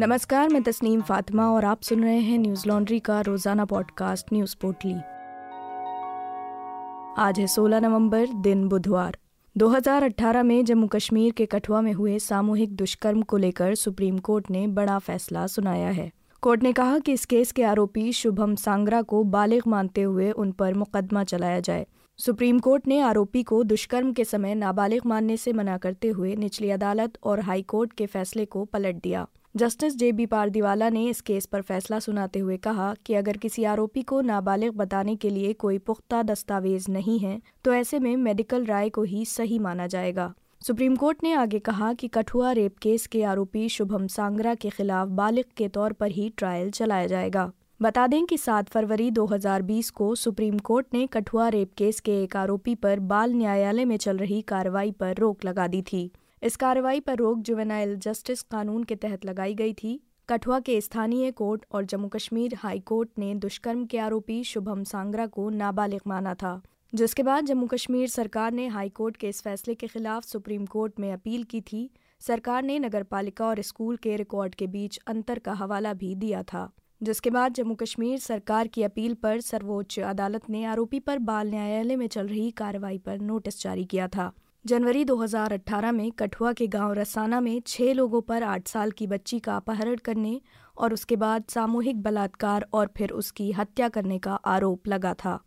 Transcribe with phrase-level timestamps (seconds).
[0.00, 4.56] नमस्कार, मैं तस्नीम फातिमा और आप सुन रहे हैं न्यूज़ लॉन्ड्री का रोज़ाना पॉडकास्ट न्यूज़
[4.60, 4.94] पोर्टली।
[7.18, 9.16] आज है 16 नवंबर, दिन बुधवार।
[9.56, 14.66] 2018 में जम्मू कश्मीर के कठुआ में हुए सामूहिक दुष्कर्म को लेकर सुप्रीम कोर्ट ने
[14.66, 16.10] बड़ा फैसला सुनाया है।
[16.42, 20.52] कोर्ट ने कहा कि इस केस के आरोपी शुभम सांगरा को बालिग मानते हुए उन
[20.52, 21.86] पर मुकदमा चलाया जाए।
[22.18, 26.70] सुप्रीम कोर्ट ने आरोपी को दुष्कर्म के समय नाबालिग मानने से मना करते हुए निचली
[26.70, 31.20] अदालत और हाई कोर्ट के फैसले को पलट दिया। जस्टिस जे बी पारदीवाला ने इस
[31.20, 35.52] केस पर फैसला सुनाते हुए कहा कि अगर किसी आरोपी को नाबालिग बताने के लिए
[35.52, 40.32] कोई पुख्ता दस्तावेज़ नहीं है तो ऐसे में मेडिकल राय को ही सही माना जाएगा।
[40.60, 45.08] सुप्रीम कोर्ट ने आगे कहा कि कठुआ रेप केस के आरोपी शुभम सांगरा के खिलाफ
[45.12, 47.50] बालिग के तौर पर ही ट्रायल चलाया जाएगा।
[47.82, 52.36] बता दें कि 7 फरवरी 2020 को सुप्रीम कोर्ट ने कठुआ रेप केस के एक
[52.36, 56.10] आरोपी पर बाल न्यायालय में चल रही कार्रवाई पर रोक लगा दी थी।
[56.44, 59.92] इस कार्रवाई पर रोक जुवेनाइल जस्टिस कानून के तहत लगाई गई थी।
[60.28, 65.26] कठुआ के स्थानीय कोर्ट और जम्मू कश्मीर हाई कोर्ट ने दुष्कर्म के आरोपी शुभम सांगरा
[65.26, 66.60] को नाबालिग माना था,
[66.92, 71.00] जिसके बाद जम्मू कश्मीर सरकार ने हाई कोर्ट के इस फैसले के खिलाफ सुप्रीम कोर्ट
[71.00, 75.52] में अपील की थी। सरकार ने नगरपालिका और स्कूल के रिकॉर्ड के बीच अंतर का
[75.54, 76.70] हवाला भी दिया था,
[77.00, 81.96] जिसके बाद जम्मू कश्मीर सरकार की अपील पर सर्वोच्च अदालत ने आरोपी पर बाल न्यायालय
[81.96, 84.32] में चल रही कार्रवाई पर नोटिस जारी किया था।
[84.66, 89.38] जनवरी 2018 में कठुआ के गाँव रसाना में छह लोगों पर आठ साल की बच्ची
[89.38, 90.40] का अपहरण करने
[90.76, 95.44] और उसके बाद सामूहिक बलात्कार और फिर उसकी हत्या करने का आरोप लगा था।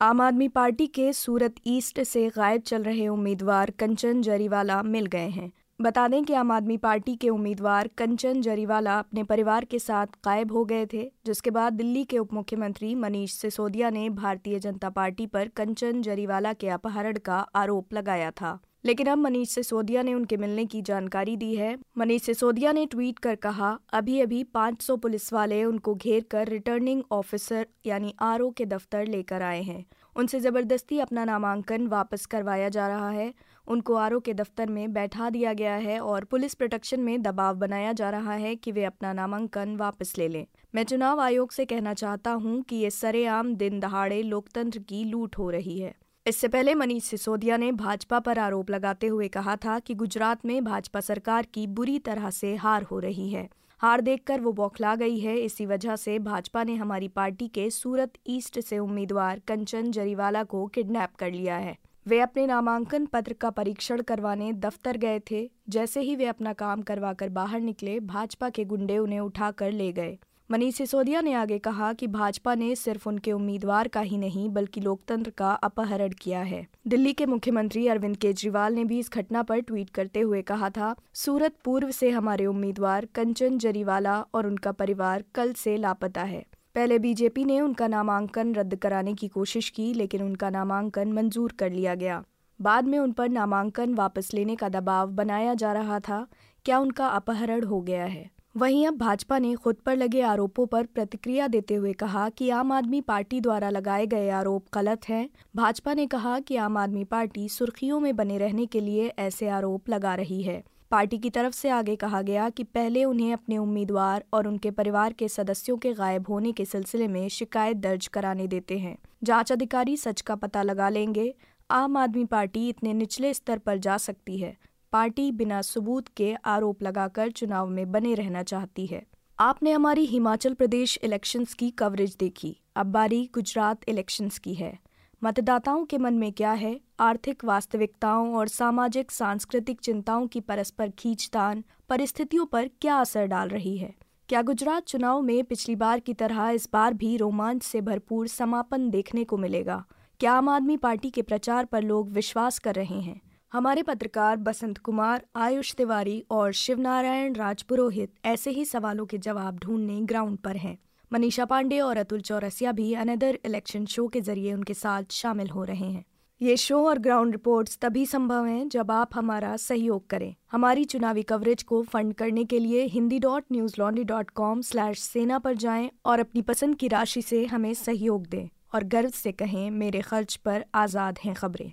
[0.00, 5.28] आम आदमी पार्टी के सूरत ईस्ट से गायब चल रहे उम्मीदवार कंचन जरीवाला मिल गए
[5.28, 10.06] हैं। बता दें कि आम आदमी पार्टी के उम्मीदवार कंचन जरीवाला अपने परिवार के साथ
[10.24, 14.90] गायब हो गए थे, जिसके बाद दिल्ली के उप मुख्यमंत्री मनीष सिसोदिया ने भारतीय जनता
[14.90, 20.14] पार्टी पर कंचन जरीवाला के अपहरण का आरोप लगाया था। लेकिन अब मनीष सिसोदिया ने
[20.14, 24.96] उनके मिलने की जानकारी दी है। मनीष सिसोदिया ने ट्वीट कर कहा अभी अभी 500
[24.96, 29.84] पुलिस वाले उनको घेर कर रिटर्निंग ऑफिसर यानी आरओ के दफ्तर लेकर आए हैं।
[30.16, 33.34] उनसे ज़बरदस्ती अपना नामांकन वापस करवाया जा रहा है।
[33.68, 37.92] उनको आर के दफ्तर में बैठा दिया गया है और पुलिस प्रोटेक्शन में दबाव बनाया
[37.92, 41.94] जा रहा है कि वे अपना नामांकन वापस ले लें। मैं चुनाव आयोग से कहना
[41.94, 45.94] चाहता हूँ कि ये सरेआम दिन दहाड़े लोकतंत्र की लूट हो रही है।
[46.26, 50.64] इससे पहले मनीष सिसोदिया ने भाजपा पर आरोप लगाते हुए कहा था कि गुजरात में
[50.64, 53.48] भाजपा सरकार की बुरी तरह से हार हो रही है।
[53.78, 58.12] हार देखकर वो बौखला गई है। इसी वजह से भाजपा ने हमारी पार्टी के सूरत
[58.26, 61.76] ईस्ट से उम्मीदवार कंचन जरीवाला को किडनैप कर लिया है।
[62.08, 66.82] वे अपने नामांकन पत्र का परीक्षण करवाने दफ्तर गए थे, जैसे ही वे अपना काम
[66.82, 70.18] करवाकर बाहर निकले, भाजपा के गुंडे उन्हें उठाकर ले गए।
[70.50, 74.80] मनीष सिसोदिया ने आगे कहा कि भाजपा ने सिर्फ़ उनके उम्मीदवार का ही नहीं, बल्कि
[74.80, 79.60] लोकतंत्र का अपहरण किया है। दिल्ली के मुख्यमंत्री अरविंद केजरीवाल ने भी इस घटना पर
[79.60, 85.24] ट्वीट करते हुए कहा था, सूरत पूर्व से हमारे उम्मीदवार कंचन जरीवाला और उनका परिवार
[85.34, 86.46] कल से लापता है।
[86.78, 91.70] पहले बीजेपी ने उनका नामांकन रद्द कराने की कोशिश की, लेकिन उनका नामांकन मंजूर कर
[91.70, 92.24] लिया गया।
[92.60, 96.26] बाद में उन पर नामांकन वापस लेने का दबाव बनाया जा रहा था।
[96.64, 98.30] क्या उनका अपहरण हो गया है?
[98.56, 102.72] वहीं अब भाजपा ने खुद पर लगे आरोपों पर प्रतिक्रिया देते हुए कहा कि आम
[102.72, 107.48] आदमी पार्टी द्वारा लगाए गए आरोप गलत हैं। भाजपा ने कहा कि आम आदमी पार्टी
[107.48, 111.68] सुर्खियों में बने रहने के लिए ऐसे आरोप लगा रही है। पार्टी की तरफ़ से
[111.68, 116.26] आगे कहा गया कि पहले उन्हें अपने उम्मीदवार और उनके परिवार के सदस्यों के गायब
[116.28, 120.88] होने के सिलसिले में शिकायत दर्ज कराने देते हैं। जाँच अधिकारी सच का पता लगा
[120.88, 121.34] लेंगे।
[121.70, 124.56] आम आदमी पार्टी इतने निचले स्तर पर जा सकती है।
[124.92, 129.02] पार्टी बिना सबूत के आरोप लगाकर चुनाव में बने रहना चाहती है।
[129.38, 134.78] आपने हमारी हिमाचल प्रदेश इलेक्शंस की कवरेज देखी। अब बारी गुजरात इलेक्शंस की है।
[135.24, 136.80] मतदाताओं के मन में क्या है?
[137.00, 143.76] आर्थिक वास्तविकताओं और सामाजिक, सांस्कृतिक चिंताओं की परस्पर खींचतान परिस्थितियों पर क्या असर डाल रही
[143.76, 143.94] है?
[144.28, 148.90] क्या गुजरात चुनाव में पिछली बार की तरह इस बार भी रोमांच से भरपूर समापन
[148.90, 149.84] देखने को मिलेगा?
[150.20, 153.20] क्या आम आदमी पार्टी के प्रचार पर लोग विश्वास कर रहे हैं?
[153.52, 160.00] हमारे पत्रकार बसंत कुमार, आयुष तिवारी और शिवनारायण राजपुरोहित ऐसे ही सवालों के जवाब ढूँढने
[160.00, 160.78] ग्राउंड पर हैं।
[161.12, 165.64] मनीषा पांडे और अतुल चौरसिया भी अनदर इलेक्शन शो के ज़रिए उनके साथ शामिल हो
[165.64, 166.04] रहे हैं।
[166.40, 171.22] ये शो और ग्राउंड रिपोर्ट्स तभी संभव हैं जब आप हमारा सहयोग करें। हमारी चुनावी
[171.22, 173.44] कवरेज को फंड करने के लिए Hindi dot
[173.78, 178.26] newslaundry dot com slash sena पर जाएँ और अपनी पसंद की राशि से हमें सहयोग
[178.26, 181.72] दें और गर्व से कहें, मेरे खर्च पर आज़ाद हैं खबरें।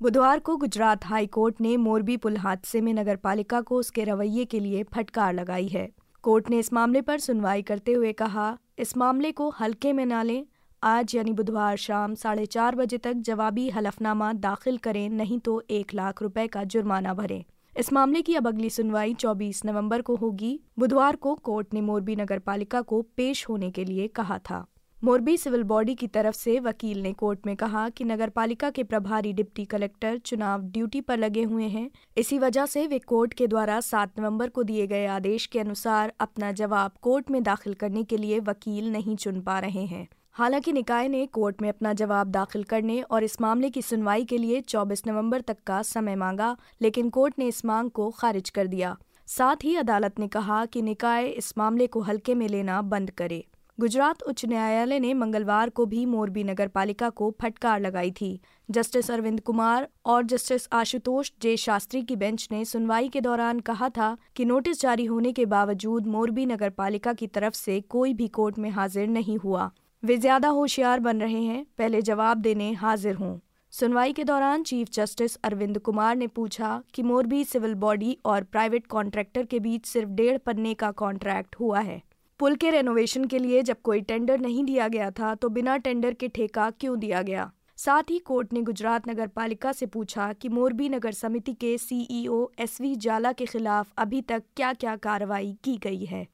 [0.00, 4.44] बुधवार को गुजरात हाई कोर्ट ने मोरबी पुल हादसे में नगर पालिका को उसके रवैये
[4.44, 5.88] के लिए फटकार लगाई है।
[6.24, 10.22] कोर्ट ने इस मामले पर सुनवाई करते हुए कहा, इस मामले को हल्के में ना
[10.22, 10.46] लें।
[10.82, 15.94] आज यानी बुधवार शाम साढ़े चार बजे तक जवाबी हलफनामा दाखिल करें, नहीं तो एक
[15.94, 17.44] लाख रुपए का जुर्माना भरें।
[17.76, 22.16] इस मामले की अब अगली सुनवाई 24 नवंबर को होगी। बुधवार को कोर्ट ने मोरबी
[22.16, 24.66] नगर पालिका को पेश होने के लिए कहा था।
[25.04, 29.32] मोरबी सिविल बॉडी की तरफ़ से वकील ने कोर्ट में कहा कि नगरपालिका के प्रभारी
[29.32, 33.80] डिप्टी कलेक्टर चुनाव ड्यूटी पर लगे हुए हैं। इसी वजह से वे कोर्ट के द्वारा
[33.80, 38.16] 7 नवंबर को दिए गए आदेश के अनुसार अपना जवाब कोर्ट में दाखिल करने के
[38.16, 42.62] लिए वकील नहीं चुन पा रहे हैं। हालाँकि निकाय ने कोर्ट में अपना जवाब दाखिल
[42.62, 47.10] करने और इस मामले की सुनवाई के लिए 24 नवंबर तक का समय मांगा, लेकिन
[47.10, 48.96] कोर्ट ने इस मांग को खारिज कर दिया।
[49.26, 53.46] साथ ही अदालत ने कहा कि निकाय इस मामले को हल्के में लेना बंद करे।
[53.78, 58.38] गुजरात उच्च न्यायालय ने मंगलवार को भी मोरबी नगर पालिका को फटकार लगाई थी।
[58.68, 63.88] जस्टिस अरविंद कुमार और जस्टिस आशुतोष जे शास्त्री की बेंच ने सुनवाई के दौरान कहा
[63.88, 68.28] था कि नोटिस जारी होने के बावजूद मोरबी नगर पालिका की तरफ़ से कोई भी
[68.30, 69.70] कोर्ट में हाजिर नहीं हुआ।
[70.02, 73.38] वे ज़्यादा होशियार बन रहे हैं, पहले जवाब देने हाजिर हों।
[73.72, 78.86] सुनवाई के दौरान चीफ जस्टिस अरविंद कुमार ने पूछा कि मोरबी सिविल बॉडी और प्राइवेट
[78.86, 82.02] कॉन्ट्रैक्टर के बीच सिर्फ़ डेढ़ पन्ने का कॉन्ट्रैक्ट हुआ है।
[82.44, 86.14] पुल के रेनोवेशन के लिए जब कोई टेंडर नहीं दिया गया था तो बिना टेंडर
[86.14, 87.50] के ठेका क्यों दिया गया?
[87.76, 92.50] साथ ही कोर्ट ने गुजरात नगर पालिका से पूछा कि मोरबी नगर समिति के सीईओ
[92.58, 96.26] एसवी जाला के खिलाफ अभी तक क्या क्या कार्रवाई की गई है?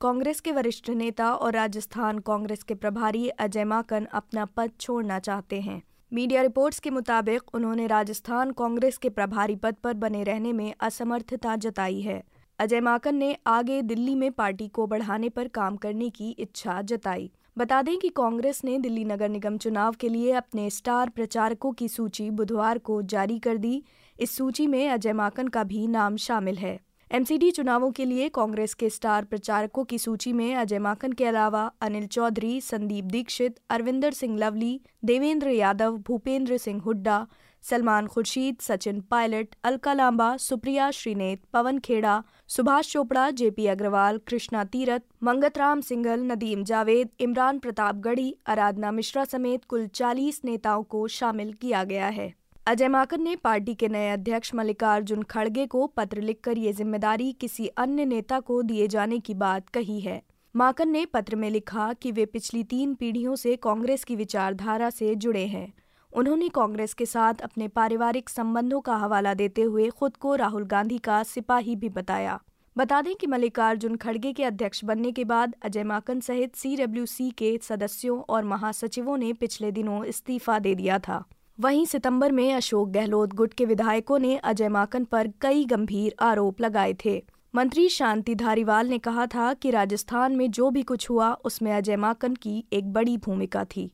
[0.00, 5.60] कांग्रेस के वरिष्ठ नेता और राजस्थान कांग्रेस के प्रभारी अजय माकन अपना पद छोड़ना चाहते
[5.60, 5.82] हैं।
[6.12, 11.56] मीडिया रिपोर्ट्स के मुताबिक उन्होंने राजस्थान कांग्रेस के प्रभारी पद पर बने रहने में असमर्थता
[11.56, 12.22] जताई है।
[12.58, 17.30] अजय माकन ने आगे दिल्ली में पार्टी को बढ़ाने पर काम करने की इच्छा जताई।
[17.58, 21.88] बता दें कि कांग्रेस ने दिल्ली नगर निगम चुनाव के लिए अपने स्टार प्रचारकों की
[21.88, 23.82] सूची बुधवार को जारी कर दी।
[24.20, 26.78] इस सूची में अजय माकन का भी नाम शामिल है।
[27.10, 31.70] एमसीडी चुनावों के लिए कांग्रेस के स्टार प्रचारकों की सूची में अजय माकन के अलावा
[31.80, 37.26] अनिल चौधरी, संदीप दीक्षित, अरविंदर सिंह लवली, देवेंद्र यादव, भूपेंद्र सिंह हुड्डा
[37.70, 44.64] सलमान खुर्शीद, सचिन पायलट, अलका लांबा, सुप्रिया, श्रीनेत, पवन खेड़ा, सुभाष चोपड़ा, जेपी अग्रवाल, कृष्णा
[44.64, 51.08] तीरथ मंगतराम सिंघल, नदीम जावेद, इमरान प्रताप गढ़ी, आराधना मिश्रा समेत कुल 40 नेताओं को
[51.08, 52.34] शामिल किया गया है।
[52.66, 57.66] अजय माकन ने पार्टी के नए अध्यक्ष मल्लिकार्जुन खड़गे को पत्र लिखकर ये ज़िम्मेदारी किसी
[57.66, 60.22] अन्य नेता को दिए जाने की बात कही है।
[60.54, 65.14] माकन ने पत्र में लिखा कि वे पिछली तीन पीढ़ियों से कांग्रेस की विचारधारा से
[65.14, 65.72] जुड़े हैं।
[66.16, 70.98] उन्होंने कांग्रेस के साथ अपने पारिवारिक संबंधों का हवाला देते हुए खुद को राहुल गांधी
[70.98, 72.40] का सिपाही भी बताया।
[72.76, 77.58] बता दें कि मल्लिकार्जुन खड़गे के अध्यक्ष बनने के बाद अजय माकन सहित सी के
[77.62, 81.24] सदस्यों और महासचिवों ने पिछले दिनों इस्तीफा दे दिया था।
[81.60, 86.60] वहीं सितंबर में अशोक गहलोत गुट के विधायकों ने अजय माकन पर कई गंभीर आरोप
[86.60, 87.22] लगाए थे।
[87.54, 91.96] मंत्री शांति धारीवाल ने कहा था कि राजस्थान में जो भी कुछ हुआ, उसमें अजय
[91.96, 93.90] माकन की एक बड़ी भूमिका थी।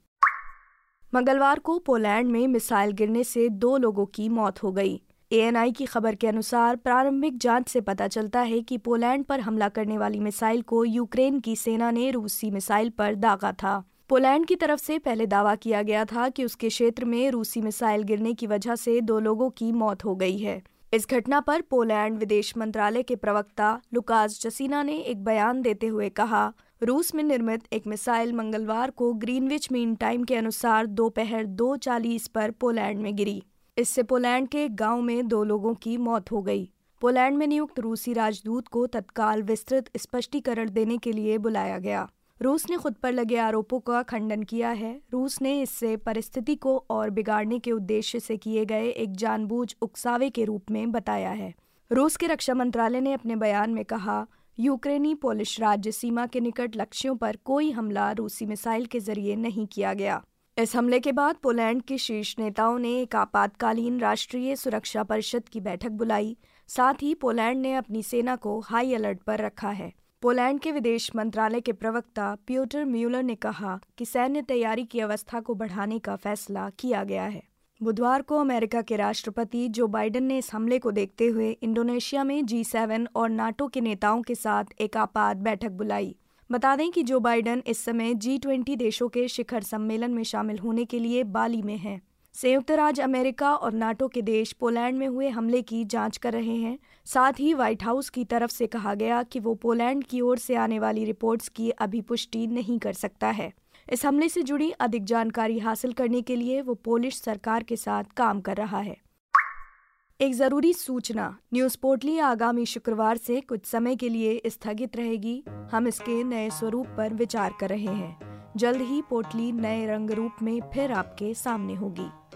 [1.14, 5.84] मंगलवार को पोलैंड में मिसाइल गिरने से दो लोगों की मौत हो गई। एएनआई की
[5.86, 10.20] खबर के अनुसार, प्रारंभिक जाँच से पता चलता है कि पोलैंड पर हमला करने वाली
[10.20, 14.98] मिसाइल को यूक्रेन की सेना ने रूसी मिसाइल पर दागा था। पोलैंड की तरफ़ से
[14.98, 19.00] पहले दावा किया गया था कि उसके क्षेत्र में रूसी मिसाइल गिरने की वजह से
[19.00, 20.62] दो लोगों की मौत हो गई है।
[20.92, 26.08] इस घटना पर पोलैंड विदेश मंत्रालय के प्रवक्ता लुकास जसीना ने एक बयान देते हुए
[26.08, 26.52] कहा,
[26.82, 32.26] रूस में निर्मित एक मिसाइल मंगलवार को ग्रीनविच मीन टाइम के अनुसार दोपहर दो चालीस
[32.26, 33.42] पर पोलैंड में गिरी।
[33.76, 38.12] इससे पोलैंड के गाँव में दो लोगों की मौत हो गई। पोलैंड में नियुक्त रूसी
[38.12, 42.08] राजदूत को तत्काल विस्तृत स्पष्टीकरण देने के लिए बुलाया गया।
[42.42, 46.84] रूस ने खुद पर लगे आरोपों का खंडन किया है। रूस ने इससे परिस्थिति को
[46.90, 51.54] और बिगाड़ने के उद्देश्य से किए गए एक जानबूझ उकसावे के रूप में बताया है।
[51.90, 54.26] रूस के रक्षा मंत्रालय ने अपने बयान में कहा,
[54.58, 59.66] यूक्रेनी पोलिश राज्य सीमा के निकट लक्ष्यों पर कोई हमला रूसी मिसाइल के ज़रिए नहीं
[59.66, 60.22] किया गया।
[60.58, 65.60] इस हमले के बाद पोलैंड के शीर्ष नेताओं ने एक आपातकालीन राष्ट्रीय सुरक्षा परिषद की
[65.60, 66.36] बैठक बुलाई।
[66.68, 69.92] साथ ही पोलैंड ने अपनी सेना को हाई अलर्ट पर रखा है।
[70.22, 75.40] पोलैंड के विदेश मंत्रालय के प्रवक्ता प्यूटर म्यूलर ने कहा कि सैन्य तैयारी की अवस्था
[75.40, 77.42] को बढ़ाने का फैसला किया गया है।
[77.80, 82.46] बुधवार को अमेरिका के राष्ट्रपति जो बाइडेन ने इस हमले को देखते हुए इंडोनेशिया में
[82.46, 86.16] जी सेवन और नाटो के नेताओं के साथ एक आपात बैठक बुलाई।
[86.50, 90.58] बता दें कि जो बाइडेन इस समय जी ट्वेंटी देशों के शिखर सम्मेलन में शामिल
[90.58, 92.00] होने के लिए बाली में हैं।
[92.34, 96.56] संयुक्त राज्य अमेरिका और नाटो के देश पोलैंड में हुए हमले की जाँच कर रहे
[96.56, 100.38] हैं। साथ ही व्हाइट हाउस की तरफ़ से कहा गया कि वो पोलैंड की ओर
[100.38, 103.52] से आने वाली रिपोर्ट्स की अभी पुष्टि नहीं कर सकता है।
[103.92, 108.04] इस हमले से जुड़ी अधिक जानकारी हासिल करने के लिए वो पोलिश सरकार के साथ
[108.16, 108.96] काम कर रहा है।
[110.20, 115.88] एक ज़रूरी सूचना, न्यूज़ पोर्टली आगामी शुक्रवार से कुछ समय के लिए स्थगित रहेगी। हम
[115.88, 118.18] इसके नए स्वरूप पर विचार कर रहे हैं।
[118.56, 122.21] जल्द ही पोर्टली नए रंग रूप में फिर आपके सामने होगी।